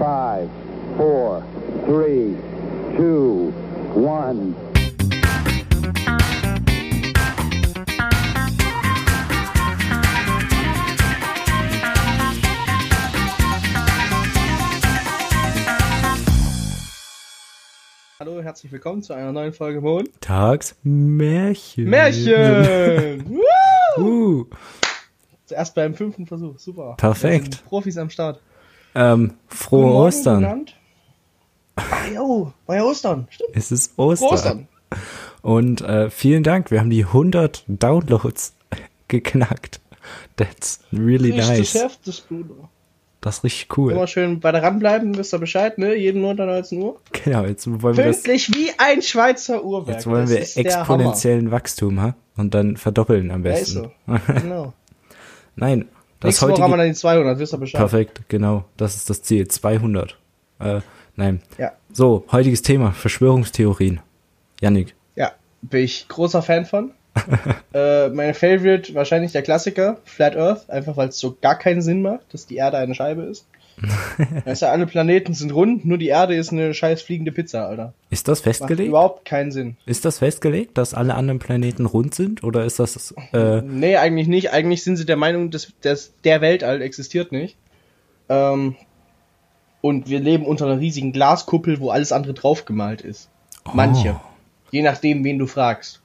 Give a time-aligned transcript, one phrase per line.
[0.00, 0.48] Five,
[0.96, 1.44] four,
[1.84, 2.34] three,
[2.96, 3.52] two,
[3.94, 4.54] one.
[18.18, 20.08] Hallo, herzlich willkommen zu einer neuen Folge Mond.
[20.22, 21.84] Tagsmärchen.
[21.84, 23.26] Märchen!
[23.98, 24.02] Woo!
[24.02, 24.46] Uh,
[25.44, 26.94] Zuerst beim fünften Versuch, super.
[26.96, 27.62] Perfekt.
[27.66, 28.40] Profis am Start.
[28.94, 30.44] Ähm, frohe Morgen, Ostern.
[30.44, 30.76] Abend.
[31.76, 33.50] Ach, jo, war ja Ostern, stimmt.
[33.54, 34.28] Es ist Ostern.
[34.30, 34.68] Ostern.
[35.42, 36.70] Und äh, vielen Dank.
[36.70, 38.54] Wir haben die 100 Downloads
[39.08, 39.80] geknackt.
[40.36, 41.74] That's really Richtig nice.
[41.74, 42.68] heftig, Bruder.
[43.20, 43.92] Das ist richtig cool.
[43.92, 45.94] Immer schön bei der ranbleiben, wisst ihr Bescheid, ne?
[45.94, 46.96] Jeden Montag 19 Uhr.
[47.12, 49.96] Genau, jetzt wollen wir das, Pünktlich wie ein Schweizer Uhrwerk.
[49.96, 52.14] jetzt wollen Das wir exponentiellen Wachstum, ha?
[52.36, 53.50] Und dann verdoppeln am Hammer.
[53.50, 53.84] Ja, besten.
[53.84, 54.32] ist so.
[54.40, 54.72] Genau.
[55.56, 55.88] Nein,
[56.20, 57.80] das Nächste Woche haben wir dann die 200, wisst ihr Bescheid.
[57.80, 58.64] Perfekt, genau.
[58.76, 59.48] Das ist das Ziel.
[59.48, 60.18] 200.
[60.60, 60.80] Äh,
[61.16, 61.40] nein.
[61.56, 61.72] Ja.
[61.92, 62.92] So, heutiges Thema.
[62.92, 64.00] Verschwörungstheorien.
[64.60, 64.94] Yannick.
[65.16, 66.92] Ja, bin ich großer Fan von.
[67.74, 72.02] äh, meine Favorite, wahrscheinlich der Klassiker, Flat Earth, einfach weil es so gar keinen Sinn
[72.02, 73.46] macht, dass die Erde eine Scheibe ist.
[74.44, 77.94] weißt du, alle Planeten sind rund, nur die Erde ist eine scheiß fliegende Pizza, Alter.
[78.10, 78.88] Ist das Macht festgelegt?
[78.88, 79.76] überhaupt keinen Sinn.
[79.86, 82.44] Ist das festgelegt, dass alle anderen Planeten rund sind?
[82.44, 84.52] Oder ist das, äh, Nee, eigentlich nicht.
[84.52, 87.56] Eigentlich sind sie der Meinung, dass, dass der Weltall existiert nicht.
[88.28, 88.76] Ähm,
[89.80, 93.30] und wir leben unter einer riesigen Glaskuppel, wo alles andere draufgemalt ist.
[93.72, 94.16] Manche.
[94.18, 94.20] Oh.
[94.72, 96.00] Je nachdem, wen du fragst.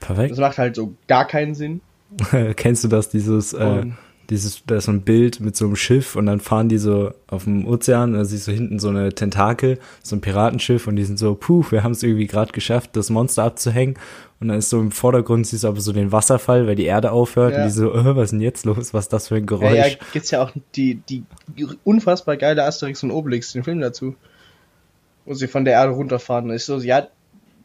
[0.00, 0.30] perfekt?
[0.32, 1.80] Das macht halt so gar keinen Sinn.
[2.56, 3.96] Kennst du das, dieses, äh, Und-
[4.32, 7.12] dieses, da ist so ein Bild mit so einem Schiff und dann fahren die so
[7.28, 11.04] auf dem Ozean, da siehst du hinten so eine Tentakel, so ein Piratenschiff und die
[11.04, 13.96] sind so, puh, wir haben es irgendwie gerade geschafft, das Monster abzuhängen.
[14.40, 17.12] Und dann ist so im Vordergrund siehst du aber so den Wasserfall, weil die Erde
[17.12, 17.58] aufhört Ja.
[17.58, 18.92] und die so, äh, was ist denn jetzt los?
[18.92, 19.76] Was ist das für ein Ja, Geräusch?
[19.76, 21.22] ja, gibt's ja auch die, die
[21.84, 24.16] unfassbar geile Asterix und Obelix, den Film dazu.
[25.24, 26.50] Wo sie von der Erde runterfahren.
[26.50, 27.06] Ist so, ja,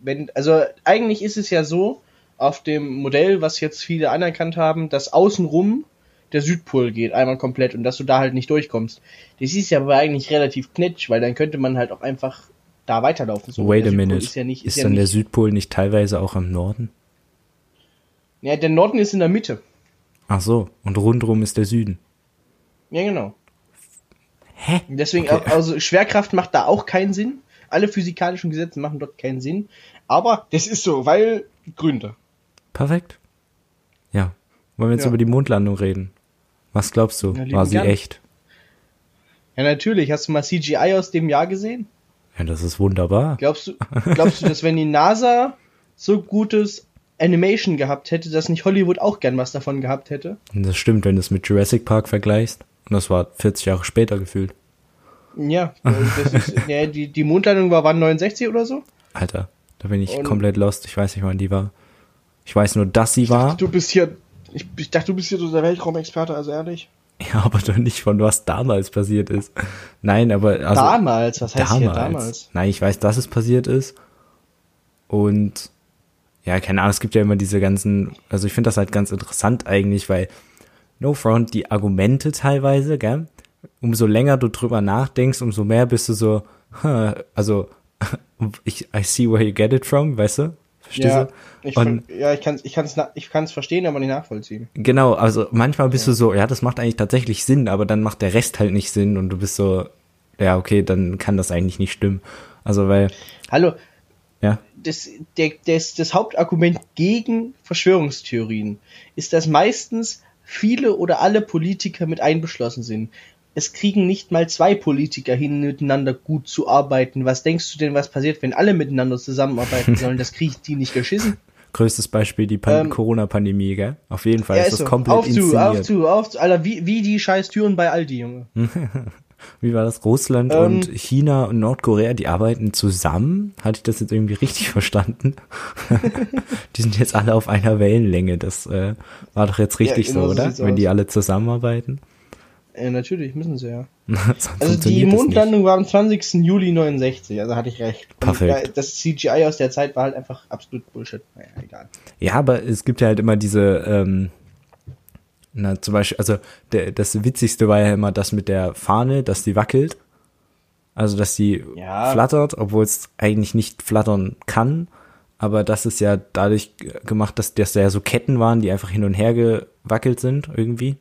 [0.02, 2.02] wenn, also eigentlich ist es ja so,
[2.38, 5.86] auf dem Modell, was jetzt viele anerkannt haben, dass außenrum
[6.34, 9.02] der Südpol geht, einmal komplett, und dass du da halt nicht durchkommst.
[9.40, 12.44] Das ist ja aber eigentlich relativ knitsch, weil dann könnte man halt auch einfach
[12.86, 13.54] da weiterlaufen.
[13.54, 14.24] So, Wait der a minute.
[14.24, 16.90] Ist, ja nicht, ist, ist ja dann der nicht, Südpol nicht teilweise auch am Norden?
[18.42, 19.62] Ja, der Norden ist in der Mitte.
[20.28, 22.00] Ach so, und rundrum ist der Süden.
[22.92, 23.34] Ja, genau.
[24.56, 24.82] Hä?
[24.90, 25.52] Deswegen, Okay.
[25.52, 27.40] also Schwerkraft macht da auch keinen Sinn.
[27.70, 29.70] Alle physikalischen Gesetze machen dort keinen Sinn.
[30.08, 31.46] Aber das ist so, weil
[31.76, 32.16] Gründe.
[32.74, 33.20] Perfekt.
[34.14, 34.34] Ja.
[34.78, 35.10] Wollen wir jetzt Ja.
[35.10, 36.12] über die Mondlandung reden?
[36.78, 37.34] Was glaubst du?
[37.34, 37.88] Lieben War sie gern.
[37.88, 38.22] echt?
[39.56, 40.12] Ja, natürlich.
[40.12, 41.88] Hast du mal CGI aus dem Jahr gesehen?
[42.38, 43.36] Ja, das ist wunderbar.
[43.38, 43.74] Glaubst du,
[44.14, 45.58] glaubst du, dass wenn die NASA
[45.96, 46.86] so gutes
[47.20, 50.38] Animation gehabt hätte, dass nicht Hollywood auch gern was davon gehabt hätte?
[50.54, 52.64] Das stimmt, wenn du es mit Jurassic Park vergleichst.
[52.88, 54.54] Und das war 40 Jahre später gefühlt.
[55.36, 58.84] Ja, also das ist, ja die, die Mondlandung war wann 69 oder so?
[59.14, 59.50] Alter,
[59.80, 60.86] da bin ich Und- komplett lost.
[60.86, 61.72] Ich weiß nicht, wann die war.
[62.46, 63.58] Ich weiß nur, dass sie war.
[63.58, 64.16] Du bist hier,
[64.58, 66.90] ich, ich dachte, du bist hier so der Weltraumexperte, also ehrlich.
[67.22, 69.52] Ja, aber doch nicht von was damals passiert ist.
[70.02, 72.50] Nein, aber also damals, was heißt hier damals?
[72.54, 73.96] Nein, ich weiß, dass es passiert ist.
[75.08, 75.72] Und
[76.44, 79.12] ja, keine Ahnung, es gibt ja immer diese ganzen, also ich finde das halt ganz
[79.12, 80.28] interessant eigentlich, weil
[81.00, 83.28] No Front, die Argumente teilweise, gell?
[83.82, 86.44] Umso länger du drüber nachdenkst, umso mehr bist du so,
[86.84, 87.70] huh, also
[88.64, 90.58] ich, I see where you get it from, weißt du?
[90.88, 91.34] Verstehst Ja, du?
[91.64, 94.68] ich, Und ja, ich kann es ich kann's, na- ich kann's verstehen, aber nicht nachvollziehen.
[94.74, 98.22] Genau, also manchmal bist du so, ja, das macht eigentlich tatsächlich Sinn, aber dann macht
[98.22, 99.88] der Rest halt nicht Sinn und du bist so,
[100.40, 102.22] ja, okay, dann kann das eigentlich nicht stimmen.
[102.64, 103.10] Also, weil,
[103.52, 103.74] Hallo,
[104.42, 108.80] ja, das, der, das, das Hauptargument gegen Verschwörungstheorien
[109.16, 113.10] ist, dass meistens viele oder alle Politiker mit einbeschlossen sind.
[113.58, 117.26] Es kriegen nicht mal zwei Politiker hin, miteinander gut zu arbeiten.
[117.26, 120.20] Was denkst du denn, was passiert, wenn alle miteinander zusammenarbeiten sollen?
[120.20, 121.38] Das kriegt die nicht geschissen.
[121.74, 123.96] größtes Beispiel die Ähm, Corona-Pandemie, gell?
[124.10, 124.86] Auf jeden Fall Ja, ist ist das so.
[124.86, 125.58] komplett auf zu, inszeniert.
[125.58, 126.40] auf zu, auf zu.
[126.40, 128.46] Alter, wie, wie die scheiß Türen bei Aldi, Junge.
[129.62, 130.04] Wie war das?
[130.06, 133.54] Russland Ähm, und China und Nordkorea, die arbeiten zusammen?
[133.64, 135.36] Hatte ich das jetzt irgendwie richtig verstanden?
[136.76, 138.38] die sind jetzt alle auf einer Wellenlänge.
[138.38, 138.94] Das äh,
[139.34, 140.44] war doch jetzt richtig genau so, so oder?
[140.50, 142.00] sieht's Wenn die alle zusammenarbeiten.
[142.78, 143.88] Äh, natürlich, müssen sie ja.
[144.60, 146.46] Also die Mondlandung war am 20.
[146.46, 148.08] Juli 69, also hatte ich recht.
[148.14, 148.68] Und Perfekt.
[148.68, 151.22] ja, Das CGI aus der Zeit war halt einfach absolut Bullshit.
[151.36, 151.90] Naja, egal.
[152.20, 154.30] Ja, aber es gibt ja halt immer diese, ähm,
[155.54, 156.38] na, zum Beispiel, also
[156.72, 159.98] der, das Witzigste war ja immer das mit der Fahne, dass die wackelt.
[160.94, 162.12] Also, dass sie Ja.
[162.12, 164.88] flattert, obwohl es eigentlich nicht flattern kann.
[165.40, 166.74] Aber das ist ja dadurch
[167.06, 170.96] gemacht, dass das ja so Ketten waren, die einfach hin und her gewackelt sind irgendwie.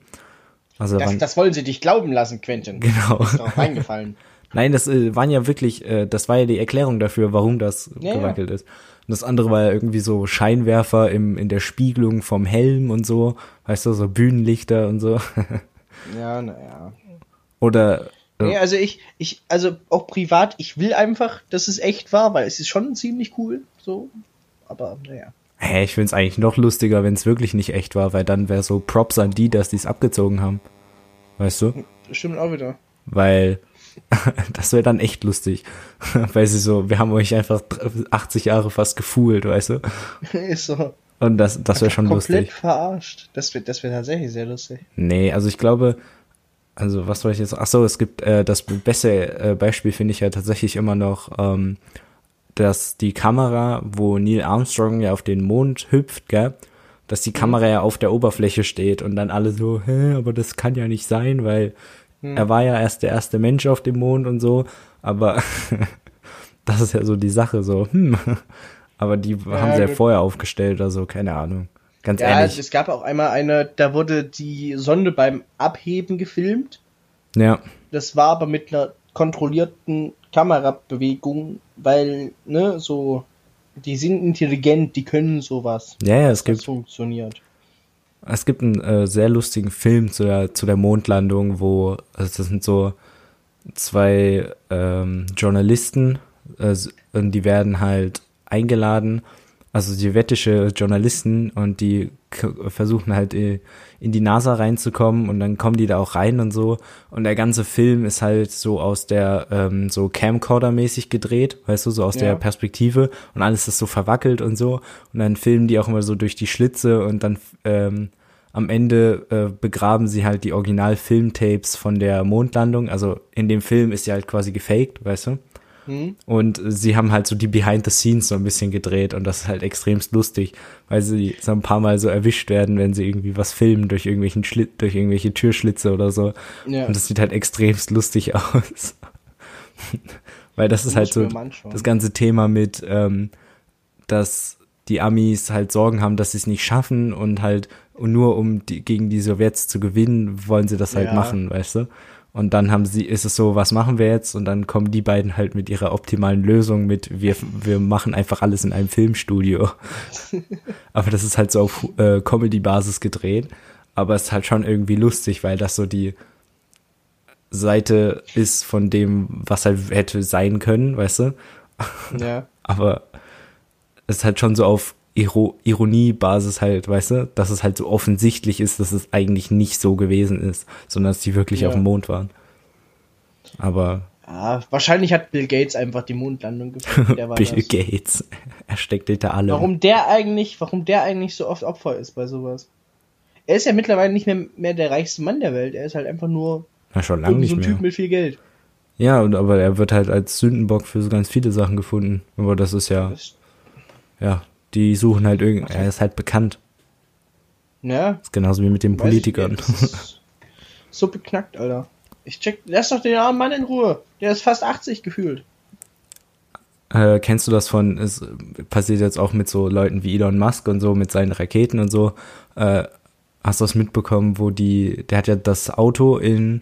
[0.78, 2.80] Also Das, das wollen sie dich glauben lassen, Quentin.
[2.80, 3.18] Genau.
[3.18, 4.16] Ist darauf eingefallen.
[4.52, 7.90] Nein, das äh, waren ja wirklich, äh, das war ja die Erklärung dafür, warum das
[8.00, 8.62] Ja, gewackelt ist.
[8.62, 13.06] Und das andere war ja irgendwie so Scheinwerfer im, in der Spiegelung vom Helm und
[13.06, 13.36] so,
[13.66, 15.20] weißt du, so Bühnenlichter und so.
[16.16, 16.92] Ja, naja.
[17.58, 18.46] Oder Ja.
[18.46, 22.46] Nee, also ich, ich, also auch privat, ich will einfach, dass es echt war, weil
[22.46, 24.08] es ist schon ziemlich cool, so.
[24.68, 25.32] Aber naja.
[25.58, 28.62] Hä, ich find's eigentlich noch lustiger, wenn es wirklich nicht echt war, weil dann wäre
[28.62, 30.60] so Props an die, dass die es abgezogen haben.
[31.38, 31.84] Weißt du?
[32.12, 32.78] Stimmt auch wieder.
[33.06, 33.60] Weil
[34.52, 35.64] das wäre dann echt lustig.
[36.32, 37.62] weil sie so, wir haben euch einfach
[38.10, 39.80] 80 Jahre fast gefühlt, weißt du?
[40.32, 40.94] ist so.
[41.18, 42.52] Und das, das wäre schon komplett lustig.
[42.52, 43.30] verarscht.
[43.32, 44.80] Das wäre das wär tatsächlich sehr lustig.
[44.96, 45.96] Nee, also ich glaube,
[46.74, 47.56] also was soll ich jetzt?
[47.56, 51.30] Ach so, es gibt äh, das beste äh, Beispiel finde ich ja tatsächlich immer noch,
[51.38, 51.78] ähm,
[52.56, 56.54] dass die Kamera, wo Neil Armstrong ja auf den Mond hüpft, gell,
[57.06, 60.56] dass die Kamera ja auf der Oberfläche steht und dann alle so, hä, aber das
[60.56, 61.74] kann ja nicht sein, weil
[62.22, 64.64] er war ja erst der erste Mensch auf dem Mond und so,
[65.00, 65.40] aber
[66.64, 68.18] das ist ja so die Sache, so, hm.
[68.98, 71.68] Aber die haben sie ja vorher aufgestellt, also keine Ahnung.
[72.02, 72.58] Ganz Ja, ehrlich.
[72.58, 76.80] es gab auch einmal eine, da wurde die Sonde beim Abheben gefilmt.
[77.36, 77.58] Ja.
[77.90, 83.24] Das war aber mit einer kontrollierten Kamerabewegung, weil, ne, so,
[83.74, 85.96] die sind intelligent, die können sowas.
[86.02, 87.40] Ja, ja, es Das gibt funktioniert.
[88.26, 92.48] Es gibt einen äh, sehr lustigen Film zu der, zu der Mondlandung, wo also das
[92.48, 92.92] sind so
[93.72, 96.18] zwei ähm, Journalisten
[96.58, 96.76] äh,
[97.14, 99.22] und die werden halt eingeladen,
[99.76, 102.10] also sowjetische Journalisten und die
[102.68, 103.60] versuchen halt äh,
[104.00, 106.78] in die NASA reinzukommen und dann kommen die da auch rein und so
[107.10, 111.90] und der ganze Film ist halt so aus der ähm, so Camcorder-mäßig gedreht, weißt du,
[111.90, 112.22] so aus Ja.
[112.22, 114.80] der Perspektive und alles ist so verwackelt und so
[115.12, 118.08] und dann filmen die auch immer so durch die Schlitze und dann ähm,
[118.52, 122.88] am Ende äh, begraben sie halt die Original-Filmtapes von der Mondlandung.
[122.88, 125.38] Also in dem Film ist sie halt quasi gefaked, weißt du?
[125.86, 126.16] Hm?
[126.26, 129.42] Und sie haben halt so die Behind the Scenes so ein bisschen gedreht und das
[129.42, 130.52] ist halt extremst lustig,
[130.88, 134.06] weil sie so ein paar Mal so erwischt werden, wenn sie irgendwie was filmen durch
[134.06, 136.32] irgendwelchen Schlit durch irgendwelche Türschlitze oder so.
[136.66, 136.86] Ja.
[136.86, 138.96] Und das sieht halt extremst lustig aus.
[140.56, 141.28] weil das ist Muss halt so
[141.70, 143.30] das ganze Thema mit, ähm,
[144.06, 144.58] dass
[144.88, 148.64] die Amis halt Sorgen haben, dass sie es nicht schaffen und halt und nur um
[148.66, 151.14] die, gegen die Sowjets zu gewinnen, wollen sie das halt Ja.
[151.14, 151.86] machen, weißt du?
[152.36, 154.34] Und dann haben sie, ist es so, was machen wir jetzt?
[154.34, 158.42] Und dann kommen die beiden halt mit ihrer optimalen Lösung mit, wir, wir machen einfach
[158.42, 159.70] alles in einem Filmstudio.
[160.92, 163.48] Aber das ist halt so auf äh, Comedy-Basis gedreht.
[163.94, 166.12] Aber es ist halt schon irgendwie lustig, weil das so die
[167.48, 171.34] Seite ist von dem, was halt hätte sein können, weißt du?
[172.20, 172.46] Ja.
[172.64, 173.04] aber
[174.08, 177.88] es ist halt schon so auf Iro Ironiebasis halt, weißt du, dass es halt so
[177.88, 181.68] offensichtlich ist, dass es eigentlich nicht so gewesen ist, sondern dass die wirklich Ja.
[181.68, 182.30] auf dem Mond waren.
[183.58, 184.60] Aber ja.
[184.70, 187.68] Wahrscheinlich hat Bill Gates einfach die Mondlandung war Bill das.
[187.68, 188.24] Gates,
[188.66, 189.50] er steckt hinter allem.
[189.50, 192.68] Warum der eigentlich, warum der eigentlich so oft Opfer ist bei sowas?
[193.46, 195.74] Er ist ja mittlerweile nicht mehr, mehr der reichste Mann der Welt.
[195.76, 197.76] Er ist halt einfach nur Na, schon lange irgend so nicht ein mehr.
[197.76, 198.38] Typ mit viel Geld.
[198.98, 202.22] Ja, aber er wird halt als Sündenbock für so ganz viele Sachen gefunden.
[202.36, 203.36] Aber das ist ja, Das,
[204.18, 204.42] ja,
[204.76, 206.58] die suchen halt irgend, er ist halt bekannt.
[207.82, 209.56] ja, ist genauso wie mit den Politikern.
[210.90, 211.88] so beknackt, Alter.
[212.24, 214.02] Ich check, lass doch den armen Mann in Ruhe.
[214.20, 215.44] Der ist fast 80 gefühlt.
[216.90, 218.24] Äh, kennst du das von, es
[218.70, 221.90] passiert jetzt auch mit so Leuten wie Elon Musk und so, mit seinen Raketen und
[221.90, 222.12] so.
[222.54, 222.84] Äh,
[223.42, 226.60] hast du das mitbekommen, wo die, der hat ja das Auto in,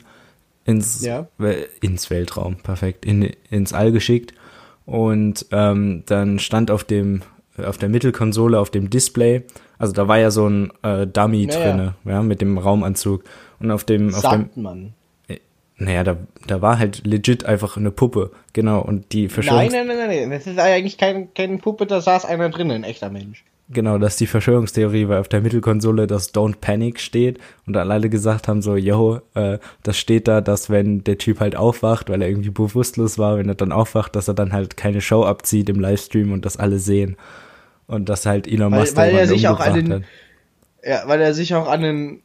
[0.65, 1.27] ins, Ja.
[1.41, 4.35] äh, ins Weltraum, perfekt, in, ins All geschickt.
[4.87, 7.23] Und ähm, dann stand auf dem,
[7.59, 9.43] auf der Mittelkonsole, auf dem Display,
[9.79, 11.65] also da war ja so ein äh, Dummy Ja, ja.
[11.71, 13.25] drinne, ja, mit dem Raumanzug.
[13.61, 14.95] Und auf dem, auf dem, Sagt man.
[15.77, 18.81] naja, da, da war halt legit einfach eine Puppe, genau.
[18.81, 20.31] Und die Nein, Verschwörungs nein, nein, nein, nein.
[20.31, 23.45] Das ist eigentlich kein, keine Puppe, da saß einer drin, ein echter Mensch.
[23.71, 28.47] Genau, dass die Verschwörungstheorie, weil auf der Mittelkonsole das Don't Panic steht und alle gesagt
[28.47, 32.29] haben so, yo, äh, das steht da, dass wenn der Typ halt aufwacht, weil er
[32.29, 35.81] irgendwie bewusstlos war, wenn er dann aufwacht, dass er dann halt keine Show abzieht im
[35.81, 37.17] Livestream und das alle sehen.
[37.87, 40.03] Und dass halt Elon Weil- Musk weil den er sich auch an den- hat.
[40.87, 42.21] Ja, weil er sich auch an einen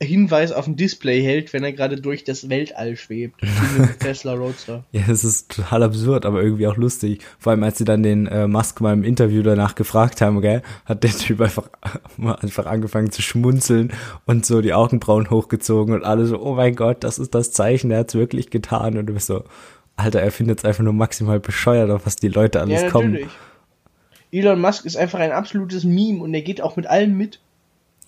[0.00, 3.40] Hinweis auf dem Display hält, wenn er gerade durch das Weltall schwebt.
[3.98, 4.84] Tesla Roadster.
[4.92, 7.20] Ja, es ist total absurd, aber irgendwie auch lustig.
[7.40, 10.62] Vor allem, als sie dann den äh, Musk mal im Interview danach gefragt haben, gell,
[10.84, 11.68] hat der Typ einfach,
[12.42, 13.92] einfach angefangen zu schmunzeln
[14.24, 17.90] und so die Augenbrauen hochgezogen und alle so, oh mein Gott, das ist das Zeichen,
[17.90, 18.96] der hat's wirklich getan.
[18.98, 19.42] Und du bist so,
[19.96, 23.12] Alter, er findet es einfach nur maximal bescheuert, auf was die Leute alles Ja, kommen.
[23.14, 23.32] natürlich.
[24.30, 27.40] Elon Musk ist einfach ein absolutes Meme und er geht auch mit allem mit.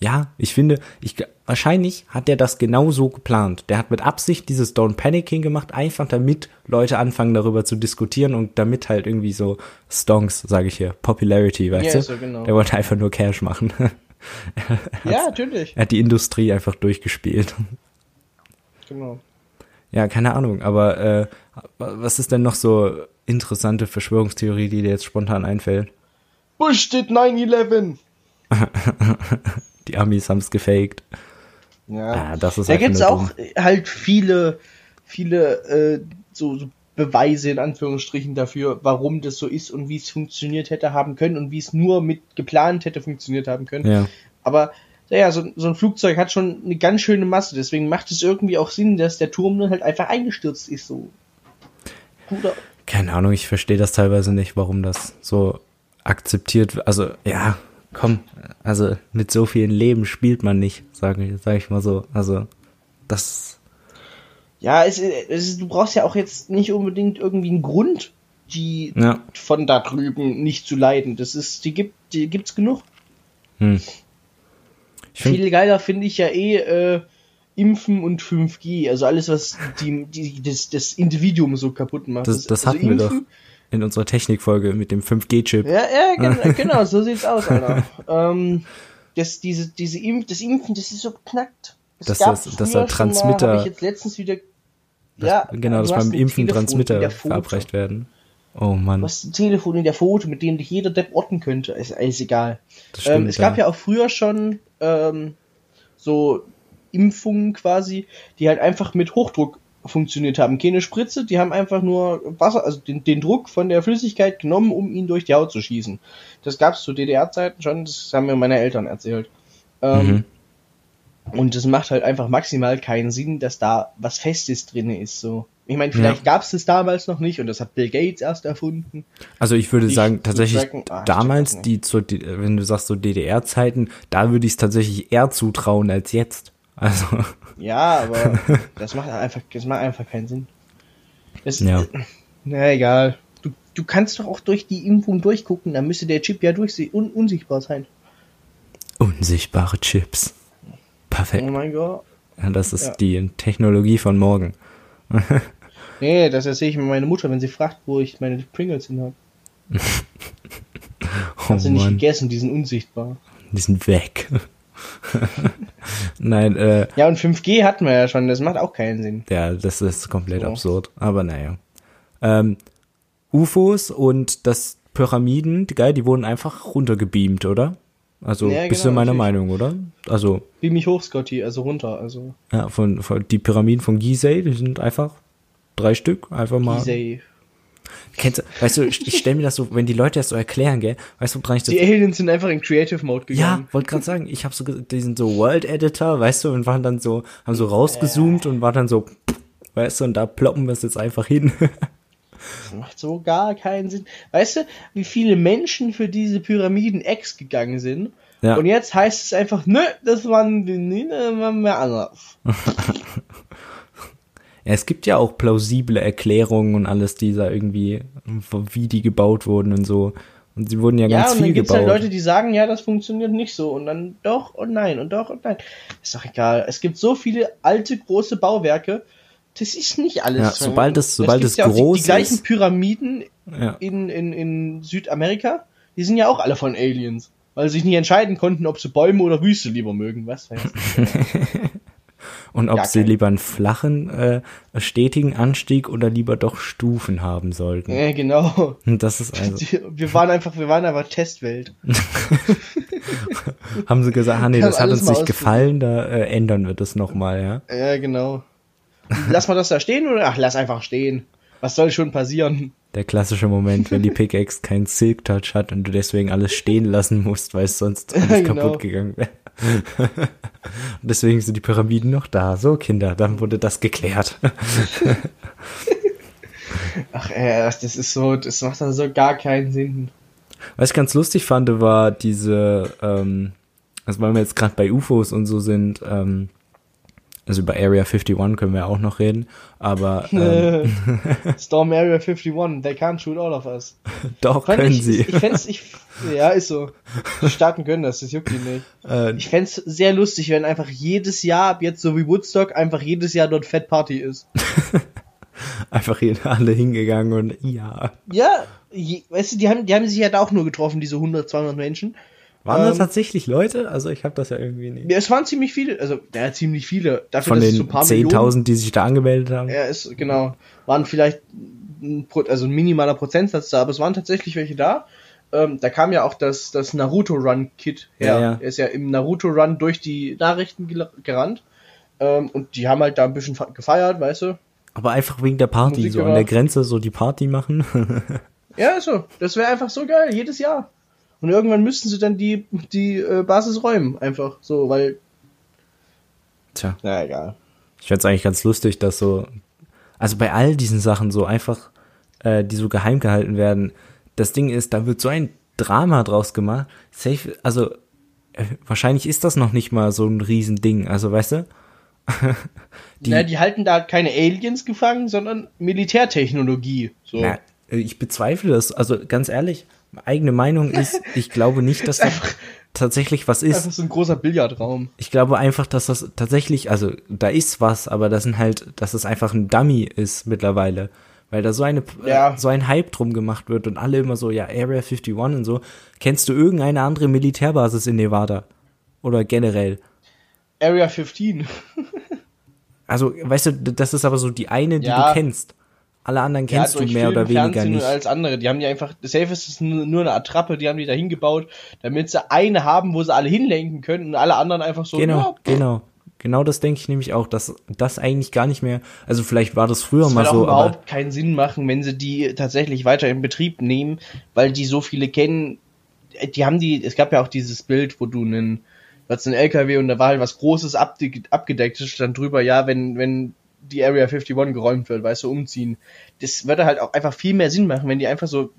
[0.03, 3.65] Ja, ich finde, ich, wahrscheinlich hat der das genau so geplant.
[3.69, 8.33] Der hat mit Absicht dieses Don't Panicking gemacht, einfach damit Leute anfangen darüber zu diskutieren
[8.33, 9.57] und damit halt irgendwie so
[9.89, 12.01] Stonks, sage ich hier, Popularity, weißt Ja, du?
[12.01, 12.45] so genau.
[12.45, 13.73] Der wollte einfach nur Cash machen.
[15.03, 15.75] Ja, natürlich.
[15.75, 17.55] er hat die Industrie einfach durchgespielt.
[18.87, 19.17] Genau.
[19.91, 21.27] Ja, keine Ahnung, aber äh,
[21.79, 25.91] was ist denn noch so interessante Verschwörungstheorie, die dir jetzt spontan einfällt?
[26.61, 27.97] Bush did 9-11.
[29.87, 31.01] Die Amis haben es gefaked.
[31.87, 32.11] Ja.
[32.11, 34.59] Ah, das ist da einfach gibt's nur auch halt viele,
[35.03, 36.01] viele äh,
[36.31, 40.93] so, so Beweise in Anführungsstrichen dafür, warum das so ist und wie es funktioniert hätte
[40.93, 43.89] haben können und wie es nur mit geplant hätte funktioniert haben können.
[43.89, 44.07] Ja.
[44.43, 44.71] Aber
[45.09, 48.59] naja, so, so ein Flugzeug hat schon eine ganz schöne Masse, deswegen macht es irgendwie
[48.59, 50.85] auch Sinn, dass der Turm dann halt einfach eingestürzt ist.
[50.85, 51.09] So.
[52.29, 52.53] Guter,
[52.85, 55.59] Keine Ahnung, ich verstehe das teilweise nicht, warum das so
[56.03, 56.87] akzeptiert.
[56.87, 57.57] Also, ja,
[57.93, 58.19] komm,
[58.63, 62.05] also mit so vielen Leben spielt man nicht, sage ich, sag ich mal so.
[62.13, 62.47] Also,
[63.07, 63.59] das,
[64.59, 68.11] Ja, es, es, du brauchst ja auch jetzt nicht unbedingt irgendwie einen Grund,
[68.53, 71.15] die ja, von da drüben nicht zu leiden.
[71.15, 72.83] Das ist, die gibt, die gibt's genug.
[73.57, 73.81] hm.
[75.13, 77.01] Viel geiler finde ich ja eh äh,
[77.55, 82.27] Impfen und 5G, also alles, was die, die, das, das Individuum so kaputt macht.
[82.27, 83.13] das, das also hatten wir doch
[83.71, 85.65] in unserer Technikfolge mit dem 5G-Chip.
[85.65, 87.83] Ja, ja, genau, genau so sieht's aus, Alter.
[88.07, 88.65] ähm,
[89.15, 91.75] das, diese, diese Impf, das Impfen, das ist so beknackt.
[91.99, 94.35] Es Dass das- dass der mal, Transmitter- hab ich jetzt letztens wieder.
[95.17, 98.07] Das, ja, genau, dass beim Impfen Telefon Transmitter verabreicht werden.
[98.59, 101.39] Oh Mann, Du hast ein Telefon in der Pfote, mit dem dich jeder Depp orten
[101.39, 101.71] könnte.
[101.73, 102.59] Ist, ist egal.
[102.91, 103.29] das Ähm, stimmt.
[103.29, 105.35] es gab ja auch früher schon ähm,
[105.95, 106.43] so
[106.91, 108.07] Impfungen quasi,
[108.39, 110.57] die halt einfach mit Hochdruck funktioniert haben.
[110.57, 114.71] Keine Spritze, die haben einfach nur Wasser, also den, den Druck von der Flüssigkeit genommen,
[114.71, 115.99] um ihn durch die Haut zu schießen.
[116.43, 119.29] Das gab es zu DDR-Zeiten schon, das haben mir meine Eltern erzählt.
[119.81, 120.23] Ähm, Mhm.
[121.39, 125.19] Und es macht halt einfach maximal keinen Sinn, dass da was Festes drin ist.
[125.21, 125.45] So.
[125.67, 126.33] Ich meine, vielleicht Ja.
[126.33, 129.05] gab es das damals noch nicht und das hat Bill Gates erst erfunden.
[129.37, 132.57] Also ich würde Die sagen, zu tatsächlich tracken- ah, damals, das die zur, die, wenn
[132.57, 136.51] du sagst so DDR-Zeiten, da würde ich es tatsächlich eher zutrauen als jetzt.
[136.75, 137.05] Also,
[137.57, 138.39] Ja, aber
[138.75, 140.47] das macht einfach, das macht einfach keinen Sinn.
[141.43, 141.83] Das, Ja.
[142.43, 143.17] Na egal.
[143.41, 146.89] Du, du kannst doch auch durch die Impfung durchgucken, dann müsste der Chip ja durchse
[146.91, 147.85] un unsichtbar sein.
[148.99, 150.33] unsichtbare Chips.
[150.65, 150.75] Oh
[151.09, 151.49] Perfekt.
[151.49, 152.03] mein Gott.
[152.41, 152.95] Ja, das ist Ja.
[152.95, 154.53] die Technologie von morgen.
[155.99, 159.01] Nee, das erzähle ich mir meine Mutter, wenn sie fragt, wo ich meine Pringles hin
[159.01, 159.13] habe.
[161.37, 163.17] Oh Hat sie nicht gegessen, die sind unsichtbar.
[163.51, 164.27] die sind weg.
[166.19, 169.23] Nein, äh, Ja, und 5G hatten wir ja schon, das macht auch keinen Sinn.
[169.29, 170.47] ja, das ist komplett So.
[170.47, 170.91] absurd.
[170.97, 171.57] Aber naja.
[172.21, 172.57] Ähm,
[173.31, 177.77] UFOs und das Pyramiden, die, geil, die wurden einfach runtergebeamt, oder?
[178.23, 179.17] Also, Ja, bist genau, du meiner natürlich.
[179.33, 179.73] Meinung, oder?
[180.07, 184.41] Also, Wie mich hoch, Scotty, also runter, also ja, von, von die Pyramiden von Gizeh,
[184.43, 185.11] die sind einfach
[185.75, 186.77] drei Stück, einfach mal.
[186.77, 187.21] Gizeh.
[188.17, 190.35] Kennst du, weißt du, ich, ich stelle mir das so, wenn die Leute das so
[190.35, 193.51] erklären, gell, weißt du, woran ich das Die Aliens sind einfach in Creative Mode Ja,
[193.55, 193.67] gegangen.
[193.71, 196.83] wollte gerade sagen, ich habe so, die sind so World Editor, weißt du, und waren
[196.83, 199.05] dann so, haben so rausgezoomt und war dann so,
[199.75, 201.51] weißt du, und da ploppen wir es jetzt einfach hin.
[201.59, 204.05] Das macht so gar keinen Sinn.
[204.31, 204.61] Weißt du,
[204.95, 208.11] wie viele Menschen für diese Pyramiden X gegangen sind?
[208.41, 208.55] Ja.
[208.55, 212.39] Und jetzt heißt es einfach, nö, das waren die, nee, das waren wir anders.
[214.65, 218.01] Ja, es gibt ja auch plausible Erklärungen und alles dieser irgendwie,
[218.73, 220.13] wie die gebaut wurden und so.
[220.55, 221.87] Und sie wurden ja, Ja, ganz und dann viel gibt's gebaut.
[221.89, 223.71] halt Leute, die sagen, ja, das funktioniert nicht so.
[223.71, 225.57] Und dann doch und nein und doch und nein.
[226.03, 226.65] Ist doch egal.
[226.67, 229.03] Es gibt so viele alte, große Bauwerke.
[229.57, 230.41] Das ist nicht alles.
[230.41, 233.77] Ja, sobald es- sobald gibt's es ja groß die, die gleichen ist- Pyramiden ja.
[233.79, 235.65] in, in, in Südamerika,
[235.97, 237.31] die sind ja auch alle von Aliens.
[237.53, 240.25] Weil sie sich nicht entscheiden konnten, ob sie Bäume oder Wüste lieber mögen.
[240.27, 241.47] Was weiß ich.
[242.53, 244.41] Und ob Ja, sie lieber einen flachen, äh,
[244.77, 247.91] stetigen Anstieg oder lieber doch Stufen haben sollten.
[247.91, 248.77] Ja, genau.
[248.85, 251.73] Und das ist also, Wir waren einfach, wir waren einfach Testwelt.
[253.87, 256.95] haben sie gesagt, ah nee, das hat uns nicht gefallen, da äh, ändern wir das
[256.95, 257.61] nochmal, ja.
[257.75, 258.43] Ja, genau.
[259.29, 260.27] Lass mal das da stehen oder?
[260.27, 261.25] Ach, lass einfach stehen.
[261.61, 262.73] Was soll schon passieren?
[262.95, 266.85] Der klassische Moment, wenn die Pickaxe keinen Silk Touch hat und du deswegen alles stehen
[266.85, 268.55] lassen musst, weil es sonst alles genau.
[268.55, 269.29] kaputt gegangen wäre.
[269.99, 270.19] und
[271.03, 272.57] deswegen sind die Pyramiden noch da.
[272.57, 274.39] So, Kinder, dann wurde das geklärt.
[277.13, 280.09] Ach, äh, das ist so, das macht dann so gar keinen Sinn.
[280.77, 283.51] Was ich ganz lustig fand, war diese, ähm,
[284.05, 286.49] also weil wir jetzt gerade bei UFOs und so sind, ähm,
[287.47, 289.47] Also über Area 51 können wir auch noch reden,
[289.79, 290.91] aber ähm,
[291.57, 293.97] Storm Area 51, they can't shoot all of us.
[294.41, 295.21] doch Fand können ich, sie.
[295.21, 295.81] Ich fänd's, ich,
[296.33, 296.91] ja, ist so.
[297.41, 298.85] Die Staaten können das, das juckt die nicht.
[299.07, 303.01] Äh, Ich fänd's sehr lustig, wenn einfach jedes Jahr, ab jetzt so wie Woodstock, einfach
[303.01, 304.47] jedes Jahr dort Fat Party ist.
[305.89, 308.11] einfach hier alle hingegangen und ja.
[308.31, 311.15] Ja, je, weißt du, die haben, die haben sich ja da auch nur getroffen, diese
[311.15, 312.15] 100, 200 Menschen.
[312.63, 313.89] Waren das Ähm, tatsächlich Leute?
[313.89, 315.09] Also ich habe das ja irgendwie nicht.
[315.11, 317.25] Ja, es waren ziemlich viele, also, ja, ziemlich viele.
[317.31, 319.69] Dafür, Von den so ein paar Millionen 10.000, die sich da angemeldet haben.
[319.69, 320.55] Ja, ist, genau.
[320.85, 321.41] Waren vielleicht
[322.01, 325.07] ein, also ein minimaler Prozentsatz da, aber es waren tatsächlich welche da.
[325.53, 328.33] Ähm, da kam ja auch das, das Naruto Run Kit her.
[328.35, 328.51] Ja, ja.
[328.61, 330.87] Er ist ja im Naruto Run durch die Nachrichten
[331.23, 331.63] gerannt.
[332.19, 334.57] Ähm, und die haben halt da ein bisschen fe- gefeiert, weißt du?
[334.93, 337.83] Aber einfach wegen der Party, Musik so an der Grenze so die Party machen.
[338.77, 339.25] Ja, so.
[339.39, 340.89] Das wäre einfach so geil, jedes Jahr.
[341.41, 345.17] Und irgendwann müssten sie dann die, die äh, Basis räumen, einfach so, weil.
[346.75, 347.55] Tja, Na egal.
[347.99, 349.47] ich find's eigentlich ganz lustig, dass so,
[350.19, 351.89] also bei all diesen Sachen so einfach,
[352.39, 353.91] äh, die so geheim gehalten werden,
[354.35, 356.87] das Ding ist, da wird so ein Drama draus gemacht.
[357.11, 357.91] Safe, also
[358.53, 361.67] äh, wahrscheinlich ist das noch nicht mal so ein Riesending, also weißt du?
[363.19, 367.11] Die, Na, die halten da keine Aliens gefangen, sondern Militärtechnologie.
[367.23, 367.41] So.
[367.41, 368.91] Na, äh, ich bezweifle das.
[368.91, 369.85] Also ganz ehrlich,
[370.25, 372.27] eigene Meinung ist, ich glaube nicht, dass da
[372.93, 373.77] tatsächlich was ist.
[373.77, 375.09] Einfach so ein großer Billardraum.
[375.17, 379.13] Ich glaube einfach, dass das tatsächlich, also da ist was, aber das sind halt, dass
[379.13, 381.09] es einfach ein Dummy ist mittlerweile.
[381.49, 382.53] Weil da so eine Ja.
[382.53, 385.65] äh, so ein Hype drum gemacht wird und alle immer so, ja, Area 51 und
[385.65, 385.81] so.
[386.19, 388.63] Kennst du irgendeine andere Militärbasis in Nevada?
[389.21, 389.99] Oder generell?
[390.81, 391.67] Area 15.
[393.07, 395.27] Also, weißt du, das ist aber so die eine, die Ja.
[395.27, 395.75] du kennst.
[396.23, 398.03] Alle anderen kennst du durch mehr Film, oder weniger Fernsehen nicht.
[398.03, 398.57] Und als andere.
[398.59, 401.67] Die haben die einfach, safe ist es nur eine Attrappe, die haben die da hingebaut,
[402.03, 405.39] damit sie eine haben, wo sie alle hinlenken können und alle anderen einfach so, Genau,
[405.39, 406.01] ja, genau.
[406.37, 409.85] Genau das denke ich nämlich auch, dass das eigentlich gar nicht mehr, also vielleicht war
[409.87, 413.27] das früher Das mal so, aber überhaupt keinen Sinn machen, wenn sie die tatsächlich weiter
[413.27, 414.17] in Betrieb nehmen,
[414.55, 415.77] weil die so viele kennen.
[416.55, 418.77] Die haben die, es gab ja auch dieses Bild, wo du einen,
[419.27, 422.61] du hattest einen LKW und da war halt was Großes abde- abgedeckt, es stand drüber,
[422.61, 425.97] ja, wenn, wenn die Area 51 geräumt wird, weißt du, umziehen.
[426.41, 428.71] Das würde halt auch einfach viel mehr Sinn machen, wenn die einfach so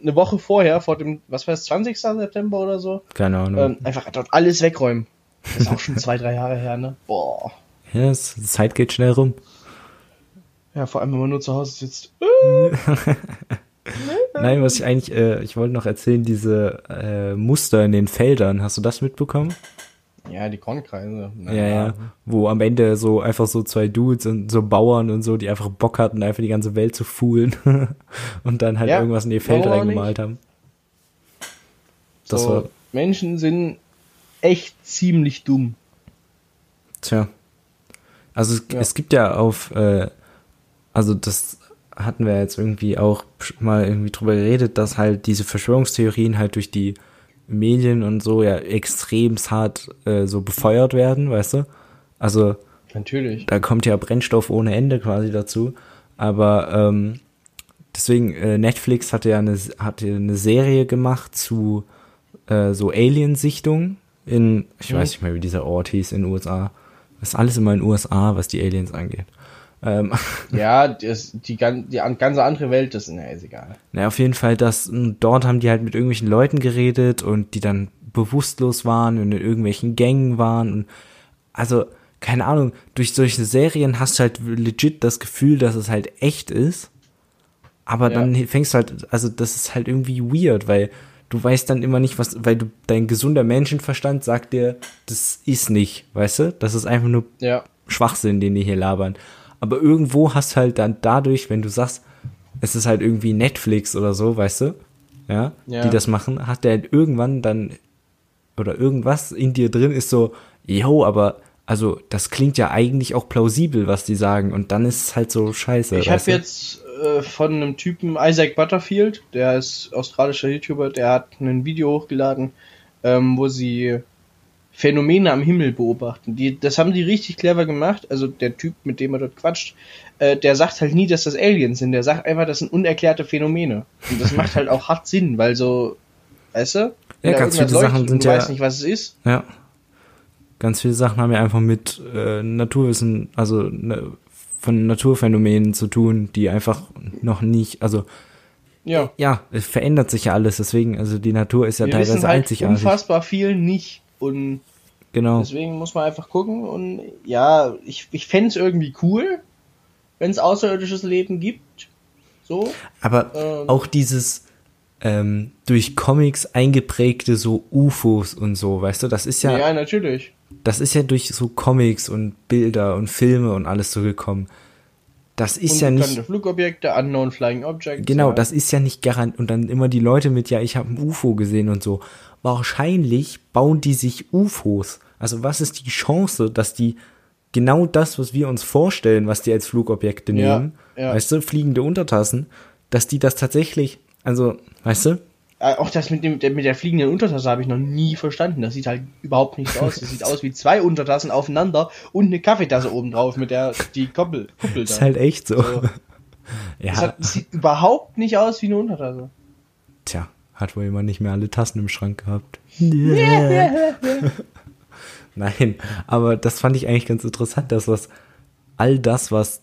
[0.00, 1.98] eine Woche vorher, vor dem, was war das, 20.
[1.98, 3.60] September oder so, keine Ahnung.
[3.60, 5.06] ähm, einfach dort alles wegräumen.
[5.42, 6.96] Das ist auch schon zwei, drei Jahre her, ne?
[7.06, 7.52] Boah.
[7.92, 9.34] ja, das, die Zeit geht schnell rum.
[10.74, 12.12] Ja, vor allem, wenn man nur zu Hause sitzt.
[14.34, 18.62] Nein, was ich eigentlich, äh, ich wollte noch erzählen, diese äh, Muster in den Feldern,
[18.62, 19.54] hast du das mitbekommen?
[20.30, 21.30] Ja, die Kornkreise.
[21.44, 21.94] Ja, ja.
[22.24, 25.68] Wo am Ende so einfach so zwei Dudes und so Bauern und so, die einfach
[25.68, 27.54] Bock hatten, einfach die ganze Welt zu foolen
[28.44, 30.38] und dann halt Ja, irgendwas in ihr Feld reingemalt haben.
[32.28, 33.76] Das so, war, Menschen sind
[34.40, 35.74] echt ziemlich dumm.
[37.00, 37.28] tja.
[38.32, 38.80] Also es, Ja.
[38.80, 40.08] es gibt ja auf, äh,
[40.92, 41.58] also das
[41.94, 43.24] hatten wir jetzt irgendwie auch
[43.60, 46.94] mal irgendwie drüber geredet, dass halt diese Verschwörungstheorien halt durch die
[47.46, 51.66] Medien und so ja extrem hart äh, so befeuert werden, weißt du?
[52.18, 52.56] Also
[52.94, 53.46] Natürlich.
[53.46, 55.74] da kommt ja Brennstoff ohne Ende quasi dazu.
[56.16, 57.20] Aber ähm,
[57.94, 61.84] deswegen, äh, Netflix hatte ja eine, hatte eine Serie gemacht zu
[62.46, 64.96] äh, so Aliensichtungen in, ich Mhm.
[64.98, 66.70] weiß nicht mehr, wie dieser Ort hieß in den USA.
[67.20, 69.26] Das ist alles immer in den USA, was die Aliens angeht.
[69.84, 70.12] Ähm,
[70.52, 73.76] Ja, das, die, die an- ganze andere Welt, das na, ist egal.
[73.92, 77.54] na, auf jeden Fall, dass m, dort haben die halt mit irgendwelchen Leuten geredet und
[77.54, 80.86] die dann bewusstlos waren und in irgendwelchen Gängen waren und
[81.52, 81.86] also
[82.20, 86.50] keine Ahnung, durch solche Serien hast du halt legit das Gefühl, dass es halt echt
[86.50, 86.90] ist.
[87.84, 88.20] Aber Ja.
[88.20, 90.90] dann fängst du halt, also das ist halt irgendwie weird, weil
[91.28, 95.68] du weißt dann immer nicht, was, weil du, dein gesunder Menschenverstand sagt dir, das ist
[95.68, 96.52] nicht, weißt du?
[96.58, 97.64] Das ist einfach nur Ja.
[97.88, 99.16] Schwachsinn, den die hier labern.
[99.60, 102.02] Aber irgendwo hast du halt dann dadurch, wenn du sagst,
[102.60, 104.74] es ist halt irgendwie Netflix oder so, weißt du,
[105.28, 105.82] ja, Ja.
[105.82, 107.72] die das machen, hat der halt irgendwann dann
[108.56, 110.34] oder irgendwas in dir drin ist so,
[110.66, 115.08] yo, aber also das klingt ja eigentlich auch plausibel, was die sagen und dann ist
[115.08, 115.98] es halt so scheiße.
[115.98, 121.40] Ich habe jetzt äh, von einem Typen, Isaac Butterfield, der ist australischer YouTuber, der hat
[121.40, 122.52] ein Video hochgeladen,
[123.02, 124.00] ähm, wo sie
[124.76, 126.34] Phänomene am Himmel beobachten.
[126.34, 128.08] Die, das haben die richtig clever gemacht.
[128.10, 129.76] Also der Typ, mit dem er dort quatscht,
[130.18, 131.92] äh, der sagt halt nie, dass das Aliens sind.
[131.92, 133.86] Der sagt einfach, das sind unerklärte Phänomene.
[134.10, 135.96] Und das macht halt auch hart Sinn, weil so,
[136.54, 136.94] weißt du?
[137.22, 139.16] Ja, ganz viele Sachen leuchtet sind du ja- weißt nicht, was es ist.
[139.24, 139.44] Ja.
[140.58, 144.12] Ganz viele Sachen haben ja einfach mit äh, Naturwissen, also ne,
[144.60, 146.82] von Naturphänomenen zu tun, die einfach
[147.22, 148.04] noch nicht, also
[148.84, 149.10] Ja.
[149.18, 152.28] ja, es verändert sich ja alles, deswegen, also die Natur ist ja Wir wissen teilweise
[152.28, 152.76] halt einzigartig.
[152.84, 154.00] unfassbar viel nicht.
[154.24, 154.60] Und
[155.14, 155.38] Genau.
[155.38, 159.38] Deswegen muss man einfach gucken und ja, ich, ich fände es irgendwie cool,
[160.18, 161.88] wenn es außerirdisches Leben gibt.
[162.48, 162.72] So.
[163.00, 163.68] Aber Ähm.
[163.68, 164.44] auch dieses
[165.00, 170.32] ähm, durch Comics eingeprägte so UFOs und so, weißt du, das ist ja, Ja, natürlich.
[170.64, 174.48] das ist ja durch so Comics und Bilder und Filme und alles so gekommen.
[175.36, 178.06] Das ist ja nicht, Flugobjekte, Unknown Flying Objects.
[178.06, 178.34] genau, ja.
[178.34, 180.98] das ist ja nicht garant und dann immer die Leute mit, ja, ich habe ein
[180.98, 182.00] UFO gesehen und so.
[182.42, 185.00] Wahrscheinlich bauen die sich UFOs.
[185.18, 186.96] Also was ist die Chance, dass die
[187.50, 191.14] genau das, was wir uns vorstellen, was die als Flugobjekte Ja, nehmen, ja.
[191.14, 192.46] weißt du, fliegende Untertassen,
[192.90, 195.18] dass die das tatsächlich, also, weißt du,
[195.64, 198.60] Auch das mit, dem, der, mit der fliegenden Untertasse habe ich noch nie verstanden.
[198.60, 199.98] Das sieht halt überhaupt nicht aus.
[199.98, 204.08] Das sieht aus wie zwei Untertassen aufeinander und eine Kaffeetasse oben drauf mit der die
[204.08, 205.02] Koppel, Kuppel ist da.
[205.02, 205.62] halt echt so.
[205.62, 205.82] So.
[206.78, 209.30] Das, ja, hat, das sieht überhaupt nicht aus wie eine Untertasse.
[210.04, 212.60] tja, hat wohl jemand nicht mehr alle Tassen im Schrank gehabt.
[215.34, 218.10] Nein, aber das fand ich eigentlich ganz interessant, dass was
[218.76, 219.62] all das, was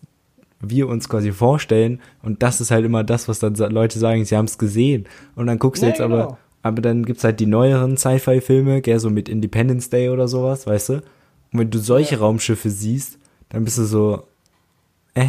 [0.62, 4.36] wir uns quasi vorstellen, und das ist halt immer das, was dann Leute sagen, sie
[4.38, 5.08] haben es gesehen.
[5.36, 6.38] Und dann guckst du Ja, jetzt aber, genau.
[6.64, 10.90] aber dann gibt's halt die neueren Sci-Fi-Filme, gell, so mit Independence Day oder sowas, weißt
[10.90, 10.94] du?
[10.94, 13.18] Und wenn du solche Raumschiffe siehst,
[13.50, 14.24] dann bist du so,
[15.14, 15.28] äh,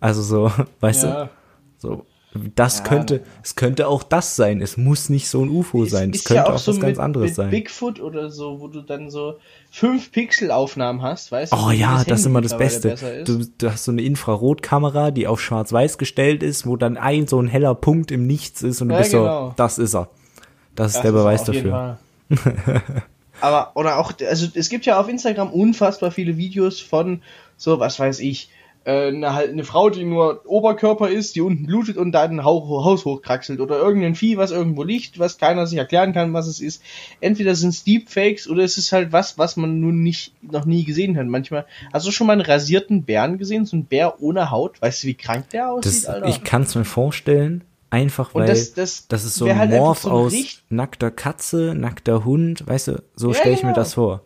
[0.00, 0.50] also so,
[0.80, 1.06] weißt du?
[1.08, 1.30] Ja.
[1.78, 2.06] So,
[2.54, 4.60] das Ja, könnte, es könnte auch das sein.
[4.60, 6.10] Es muss nicht so ein UFO sein.
[6.10, 7.50] Es Ist könnte ja auch, auch so was ganz mit, anderes mit sein.
[7.50, 9.38] Bigfoot oder so, wo du dann so
[9.70, 11.56] 5 Pixel Aufnahmen hast, weißt du?
[11.56, 12.88] Oh ja, das ist Handy immer das Beste.
[12.90, 13.28] ist.
[13.28, 17.40] Du, du hast so eine Infrarotkamera, die auf schwarz-weiß gestellt ist, wo dann ein so
[17.40, 19.48] ein heller Punkt im Nichts ist und du Ja, bist genau.
[19.50, 20.08] so, das ist er.
[20.74, 21.98] Das ist Das der ist Beweis auf jeden dafür.
[23.40, 27.22] Aber, oder auch, also es gibt ja auf Instagram unfassbar viele Videos von
[27.56, 28.48] so, was weiß ich,
[28.90, 32.84] eine, halt eine Frau, die nur Oberkörper ist, die unten blutet und dann ein Hau-
[32.84, 36.60] Haus hochkraxelt oder irgendein Vieh, was irgendwo liegt, was keiner sich erklären kann, was es
[36.60, 36.82] ist.
[37.20, 40.84] Entweder sind es Deepfakes oder es ist halt was, was man nun nicht, noch nie
[40.84, 41.26] gesehen hat.
[41.26, 43.64] Manchmal, hast du schon mal einen rasierten Bären gesehen?
[43.64, 44.82] So ein Bär ohne Haut?
[44.82, 46.26] Weißt du, wie krank der aussieht, Das, Alter?
[46.28, 50.00] ich kann es mir vorstellen, einfach weil das- das das ist so ein halt Morph
[50.02, 50.34] so ein aus
[50.68, 53.80] nackter Katze, nackter Hund, weißt du, so Ja, stelle ich mir genau.
[53.80, 54.22] das vor.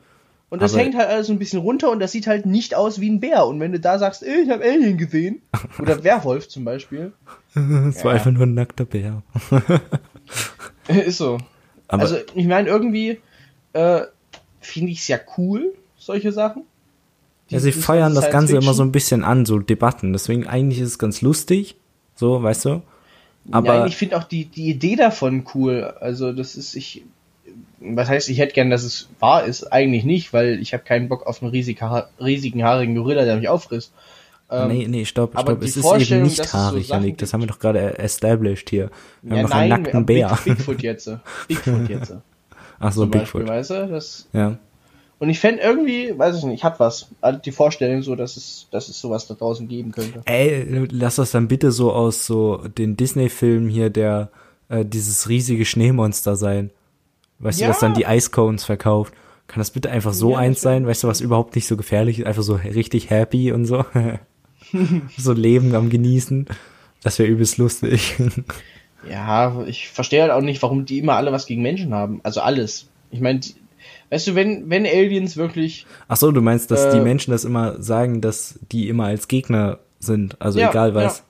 [0.50, 2.74] Und das Aber- hängt halt alles so ein bisschen runter und das sieht halt nicht
[2.74, 3.46] aus wie ein Bär.
[3.46, 5.42] Und wenn du da sagst, ey, ich habe Alien gesehen,
[5.78, 7.12] oder Werwolf zum Beispiel,
[7.54, 8.18] Es war Ja.
[8.18, 9.22] einfach nur ein nackter Bär.
[10.88, 11.38] ist so.
[11.88, 13.18] Aber also ich meine, irgendwie
[13.72, 14.00] äh,
[14.60, 16.62] finde ich es ja cool, solche Sachen.
[17.48, 20.12] Ja, sie Dieses feuern das Ganze immer so ein bisschen an, so Debatten.
[20.12, 21.76] Deswegen eigentlich ist es ganz lustig,
[22.14, 22.82] so, weißt du.
[23.50, 25.84] Aber ja, ich finde auch die, die Idee davon cool.
[26.00, 27.04] Also das ist, ich,
[27.80, 29.64] was heißt, ich hätte gern, dass es wahr ist?
[29.72, 31.80] Eigentlich nicht, weil ich habe keinen Bock auf einen riesig,
[32.20, 33.92] riesigen, haarigen Gorilla, der mich auffrisst.
[34.50, 35.62] Ähm, nee, nee, stopp, aber stopp.
[35.62, 37.18] Es ist eben nicht so haarig, Sachen Janik.
[37.18, 38.90] Das haben wir doch gerade established hier.
[39.22, 40.38] Wir ja, haben noch nein, einen nackten aber Big, Bär.
[40.44, 41.10] Bigfoot jetzt.
[41.48, 42.14] Bigfoot jetzt.
[42.80, 43.56] Ach so, zum Beispiel, Bigfoot.
[43.56, 43.88] weißt du?
[43.88, 44.56] Das, Ja.
[45.18, 47.08] und ich fände irgendwie, weiß ich nicht, hat was.
[47.20, 50.22] Also die Vorstellung so, dass es, dass es sowas da draußen geben könnte.
[50.24, 54.30] Ey, lass das dann bitte so aus so den Disney-Filmen hier, der
[54.70, 56.70] äh, dieses riesige Schneemonster sein.
[57.38, 57.66] Weißt Ja.
[57.66, 59.14] du, das dann die Ice Cones verkauft.
[59.46, 62.18] Kann das bitte einfach so Ja, eins sein, weißt du, was überhaupt nicht so gefährlich
[62.18, 63.84] ist, einfach so richtig happy und so.
[65.16, 66.46] so Leben am Genießen.
[67.02, 68.16] Das wäre übelst lustig.
[69.08, 72.20] Ja, ich verstehe halt auch nicht, warum die immer alle was gegen Menschen haben.
[72.24, 72.88] Also alles.
[73.10, 73.40] Ich meine,
[74.10, 75.86] weißt du, wenn, wenn Aliens wirklich.
[76.08, 79.28] Ach so, du meinst, dass Äh, die Menschen das immer sagen, dass die immer als
[79.28, 81.22] Gegner sind, also Ja, egal was.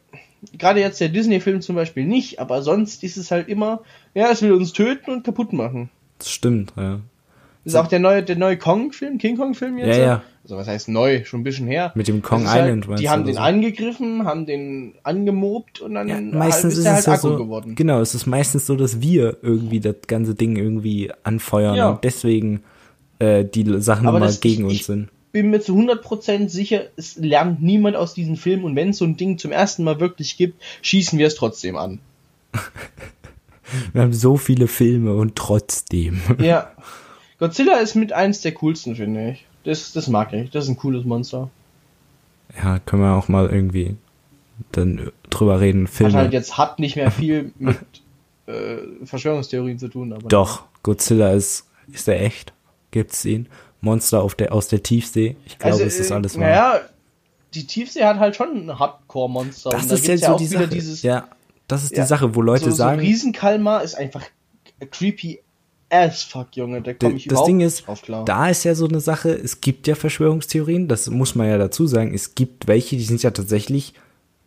[0.57, 3.83] Gerade jetzt der Disney-Film zum Beispiel nicht, aber sonst ist es halt immer,
[4.15, 5.91] ja, es will uns töten und kaputt machen.
[6.19, 7.01] Das stimmt, ja.
[7.65, 9.99] Das ist auch der neue, der neue Kong-Film, King Kong-Film jetzt.
[9.99, 10.23] Ja, ja.
[10.43, 11.93] Also was heißt neu, schon ein bisschen her.
[11.95, 13.41] Mit dem Kong ist Island, Halt, die haben den so?
[13.41, 17.21] angegriffen, haben den angemobt und dann Ja, halt meistens ist ist er es halt ja
[17.31, 17.75] so, geworden.
[17.75, 21.91] genau, es ist meistens so, dass wir irgendwie das ganze Ding irgendwie anfeuern Ja.
[21.91, 22.63] und deswegen
[23.19, 25.09] äh, die Sachen Aber immer das- gegen ich- uns ich- sind.
[25.33, 29.05] bin mir zu 100% sicher, es lernt niemand aus diesem Film und wenn es so
[29.05, 31.99] ein Ding zum ersten Mal wirklich gibt, schießen wir es trotzdem an.
[33.93, 36.21] Wir haben so viele Filme und trotzdem.
[36.39, 36.71] Ja.
[37.39, 39.47] Godzilla ist mit eins der coolsten, finde ich.
[39.65, 40.51] Das, das mag ich.
[40.51, 41.51] Das ist ein cooles Monster.
[42.57, 43.97] Ja, können wir auch mal irgendwie
[44.73, 45.85] dann drüber reden.
[45.85, 46.13] Hat Filme.
[46.15, 47.77] halt jetzt hat nicht mehr viel mit
[48.47, 50.29] äh, Verschwörungstheorien zu tun, aber.
[50.29, 52.53] Doch, Godzilla ist, ist er echt?
[52.91, 53.47] Gibt's ihn?
[53.81, 55.37] Monster auf der, aus der Tiefsee?
[55.47, 56.45] Ich glaube, es ist äh, alles wahr.
[56.45, 56.81] Naja,
[57.55, 59.71] die Tiefsee hat halt schon ein Hardcore-Monster.
[59.71, 60.71] das Und da ist ja so auch die wieder Sache.
[60.71, 61.29] Dieses, ja,
[61.69, 64.25] das ist Ja, die Sache, wo Leute so, So sagen, ein Riesenkalmar ist einfach
[64.91, 65.41] creepy
[65.91, 66.83] as fuck, Junge.
[66.83, 68.25] Da komme ich das überhaupt Ding ist, drauf klar.
[68.25, 71.87] da ist ja so eine Sache, es gibt ja Verschwörungstheorien, das muss man ja dazu
[71.87, 73.95] sagen, es gibt welche, die sind ja tatsächlich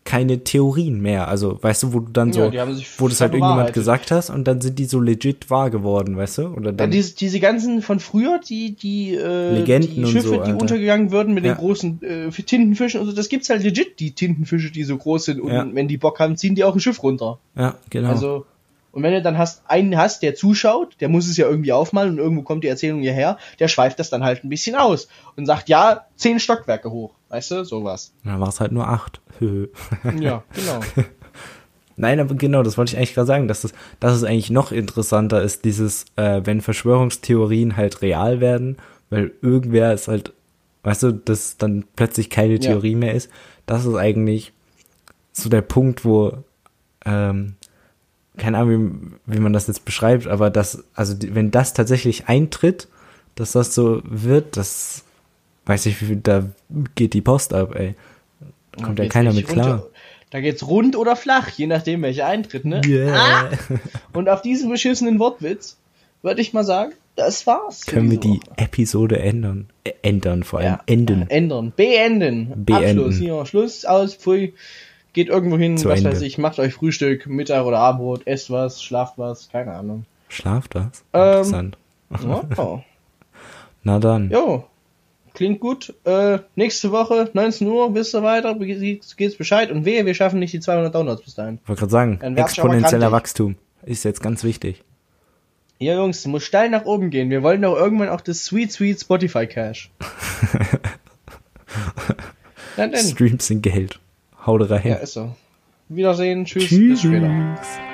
[0.03, 1.27] keine Theorien mehr.
[1.27, 3.73] Also, weißt du, wo du dann so, Ja, sich wo das halt irgendjemand bewahrheitet.
[3.75, 6.47] gesagt hast und dann sind die so legit wahr geworden, weißt du?
[6.47, 10.43] Oder Ja, dann, diese, diese ganzen von früher, die, die, äh, Legenden die Schiffe, so,
[10.43, 11.53] die untergegangen würden mit Ja.
[11.53, 15.25] den großen äh, Tintenfischen und so, das gibt's halt legit, die Tintenfische, die so groß
[15.25, 15.67] sind und Ja.
[15.71, 17.39] wenn die Bock haben, ziehen die auch ein Schiff runter.
[17.55, 18.09] ja, genau.
[18.09, 18.45] Also,
[18.91, 22.11] und wenn du dann hast, einen hast, der zuschaut, der muss es ja irgendwie aufmalen
[22.13, 25.45] und irgendwo kommt die Erzählung hierher, der schweift das dann halt ein bisschen aus und
[25.45, 27.13] sagt, ja, zehn Stockwerke hoch.
[27.29, 28.11] Weißt du, sowas.
[28.25, 29.21] dann war es halt nur acht.
[30.19, 30.81] Ja, genau.
[31.95, 34.71] Nein, aber genau, das wollte ich eigentlich gerade sagen, dass es, dass es eigentlich noch
[34.71, 38.77] interessanter ist, dieses, äh, wenn Verschwörungstheorien halt real werden,
[39.09, 40.33] weil irgendwer ist halt,
[40.83, 42.59] weißt du, dass dann plötzlich keine Ja.
[42.59, 43.29] Theorie mehr ist,
[43.65, 44.53] das ist eigentlich
[45.31, 46.33] so der Punkt, wo,
[47.05, 47.55] ähm,
[48.37, 52.87] keine Ahnung, wie, wie man das jetzt beschreibt, aber das, also wenn das tatsächlich eintritt,
[53.35, 55.03] dass das so wird, das
[55.65, 56.45] weiß ich, wie viel, da
[56.95, 57.95] geht die Post ab, ey.
[58.71, 59.85] Da kommt ja keiner mit klar.
[60.29, 62.81] Da geht's rund oder flach, je nachdem welcher eintritt, ne?
[62.85, 63.49] Yeah.
[64.13, 65.77] Und auf diesen beschissenen Wortwitz
[66.21, 67.85] würde ich mal sagen, das war's.
[67.85, 69.67] Können wir die Episode ändern?
[69.85, 70.83] Ä- ändern, vor allem Ja.
[70.85, 71.25] enden.
[71.29, 71.73] Ändern.
[71.75, 72.53] Beenden.
[72.63, 72.99] Beenden.
[72.99, 73.17] Abschluss.
[73.17, 74.53] Hier, Schluss, aus, pfui.
[75.13, 76.11] Geht irgendwo hin, Zu was Ende.
[76.11, 80.05] weiß ich, macht euch Frühstück, Mittag oder Abendbrot, esst was, schlaft was, keine Ahnung.
[80.29, 81.03] Schlaft das?
[81.13, 81.77] Ähm, Interessant.
[82.55, 82.81] Wow.
[83.83, 84.29] Na dann.
[84.29, 84.65] Jo.
[85.33, 85.93] Klingt gut.
[86.03, 89.71] Äh, nächste Woche, 19 Uhr, wisst ihr weiter, geht's Bescheid.
[89.71, 91.59] Und wehe, wir schaffen nicht die 200 Downloads bis dahin.
[91.63, 93.11] Ich wollte gerade sagen, exponentieller.
[93.11, 94.83] Wachstum ist jetzt ganz wichtig.
[95.79, 97.29] Ja, Jungs, muss steil nach oben gehen.
[97.31, 99.89] Wir wollen doch irgendwann auch das Sweet Sweet Spotify Cash.
[102.95, 103.99] Streams sind Geld.
[104.45, 104.81] Haut rein.
[104.87, 105.29] Ja, ist so.
[105.89, 107.27] Wiedersehen, tschüss, bis später.
[107.57, 107.90] Tschüss.